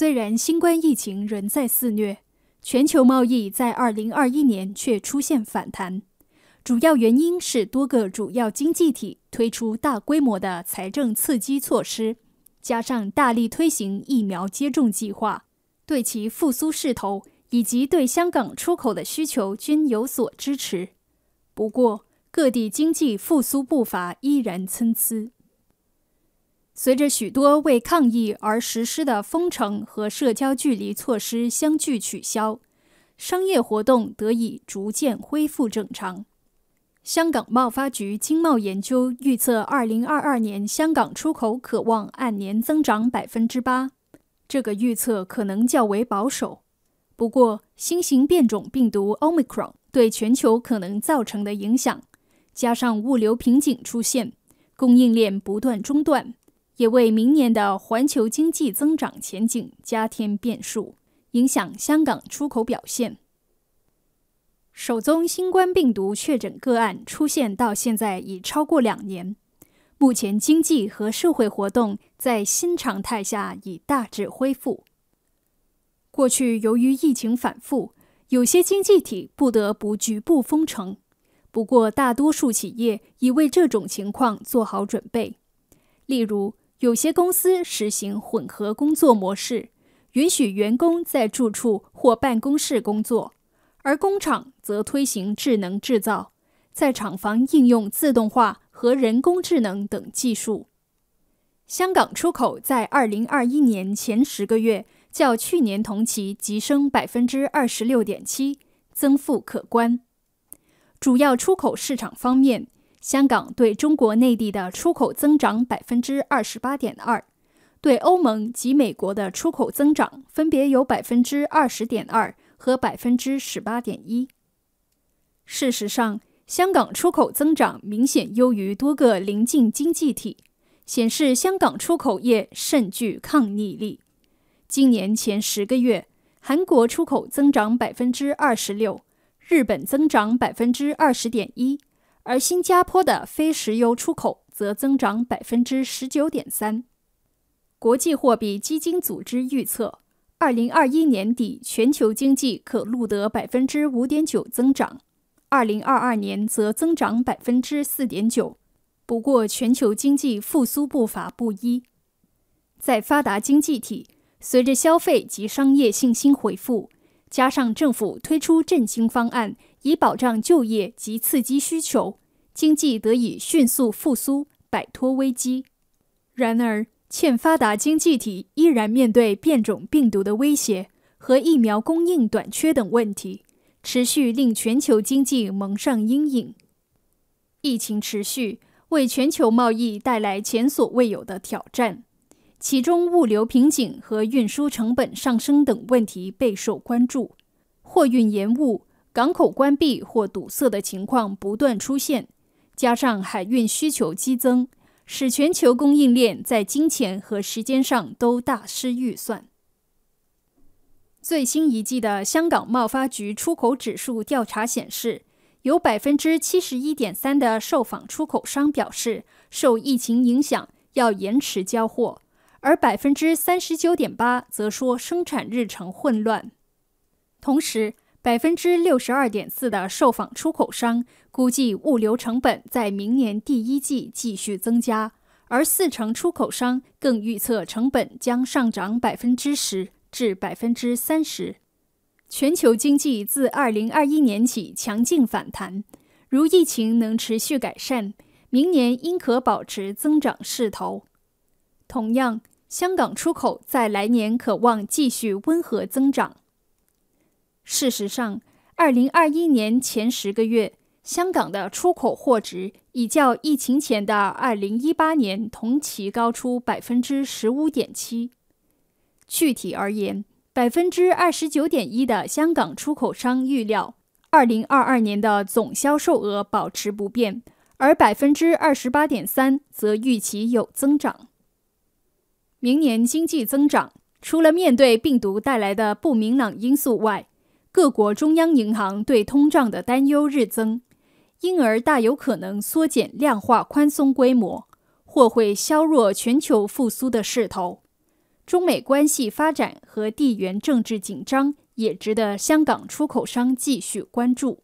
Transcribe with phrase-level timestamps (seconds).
[0.00, 2.16] 虽然新冠疫情仍在肆虐，
[2.62, 6.00] 全球贸易在2021年却出现反弹，
[6.64, 12.16] 主要原因是多个主要经济体推出大规模的财政刺激措施，
[12.62, 15.44] 加上大力推行疫苗接种计划，
[15.84, 20.88] 对其复苏势头以及对香港出口的需求均有所支持。
[21.52, 25.30] 不过，各地经济复苏步伐依然参差。
[26.82, 32.58] 随着许多为抗疫而实施的封城和社交距离措施相继取消，
[33.18, 36.24] 商业活动得以逐渐恢复正常。
[37.02, 43.90] 香港贸发局经贸研究预测，二零二二年香港出口可望按年增长百分之八。
[44.48, 46.62] 这个预测可能较为保守，
[47.14, 52.00] 不过新型变种病毒 Omicron 对全球可能造成的影响，
[52.54, 54.32] 加上物流瓶颈出现，
[54.76, 56.32] 供应链不断中断。
[56.80, 60.94] 也为明年的环球经济增长前景加添变数，
[61.32, 63.18] 影响香港出口表现。
[64.72, 69.36] 首宗新冠病毒确诊个案出现到现在已超过两年，
[69.98, 74.84] 目前经济和社会活动在新常态下已大致恢复。
[76.10, 77.92] 过去由于疫情反复，
[78.30, 80.96] 有些经济体不得不局部封城，
[81.50, 85.36] 不过大多数企业已为这种情况做好准备，
[86.06, 86.54] 例如。
[86.80, 89.68] 有些公司实行混合工作模式，
[90.12, 93.34] 允许员工在住处或办公室工作，
[93.82, 96.32] 而工厂则推行智能制造，
[96.72, 100.68] 在厂房应用自动化和人工智能等技术。
[101.66, 108.58] 香港出口在二零二一年前十个月较去年同期急升百分之二十六点七，
[108.94, 110.00] 增幅可观。
[110.98, 112.68] 主要出口市场方面。
[113.00, 117.24] 香港对中国内地的出口增长百分之二十八点二，
[117.80, 124.28] 对欧盟及美国的出口增长分别有百分之二十点二和百分之十八点一。
[125.46, 130.36] 事实上，香港出口增长明显优于多个邻近经济体，
[130.84, 134.00] 显示香港出口业甚具抗逆力。
[134.68, 136.06] 今年前十个月，
[136.38, 139.00] 韩国出口增长百分之二十六，
[139.48, 141.80] 日本增长百分之二十点一。
[142.24, 146.84] 而新加坡的非石油出口则增长百分之十九点三。
[147.78, 150.00] 国际货币基金组织预测，
[150.38, 155.00] 二零二一年底全球经济可录得百分之五点九增长，
[155.48, 158.58] 二零二二年则增长百分之四点九。
[159.06, 161.82] 不过，全球经济复苏步伐不一。
[162.78, 164.06] 在发达经济体，
[164.40, 166.89] 随着消费及商业信心恢复，
[167.30, 169.56] 加上政府推出振兴方案。
[169.82, 172.18] 以保障就业及刺激需求，
[172.52, 175.64] 经济得以迅速复苏，摆脱危机。
[176.34, 183.46] 然而，欠发达经济体依然面对变种病毒的威胁和疫苗供应短缺等问题，
[183.82, 186.54] 持续令全球经济蒙上阴影。
[187.62, 188.60] 疫情持续，
[188.90, 192.04] 为全球贸易带来前所未有的挑战，
[192.60, 197.32] 其中物流瓶颈和运输成本上升等问题备受关注，
[197.80, 198.86] 货运延误。
[199.12, 202.28] 港口关闭或堵塞的情况不断出现，
[202.76, 204.68] 加上海运需求激增，
[205.04, 209.48] 使全球供应链在金钱和时间上都大失预算。
[211.20, 215.22] 最新一季的香港贸发局出口指数调查显示，
[215.62, 222.22] 有百分之七十一点三的受访出口商表示受疫情影响要延迟交货，
[222.60, 226.50] 而百分之三十九点八则说生产日程混乱。
[227.40, 235.12] 同时，百分之六十二点四的受访出口商估计物流成本在明年第一季继续增加，
[235.48, 241.56] 而四成出口商更预测成本将上涨百分之十至百分之三十。
[242.28, 245.82] 全球经济自二零二一年起强劲反弹，
[246.28, 248.12] 如疫情能持续改善，
[248.50, 251.06] 明年应可保持增长势头。
[251.90, 256.36] 同样，香港出口在来年可望继续温和增长。
[257.64, 258.40] 事实上，
[258.76, 268.30] 二零二一年前十个月，香港的出口货值已较疫情前的二零一八年同期高出百分之十五点七。
[269.26, 273.96] 具体而言，百分之二十九点一的香港出口商预料，
[274.30, 277.42] 二零二二年的总销售额保持不变，
[277.78, 281.26] 而百分之二十八点三则预期有增长。
[282.60, 283.90] 明年经济增长，
[284.20, 287.26] 除了面对病毒带来的不明朗因素外，
[287.72, 290.82] 各国中央银行对通胀的担忧日增，
[291.40, 294.68] 因而大有可能缩减量化宽松规模，
[295.06, 297.80] 或会削弱全球复苏的势头。
[298.44, 304.58] 中美关系发展和地缘政治紧张也值得香港出口商继续关注。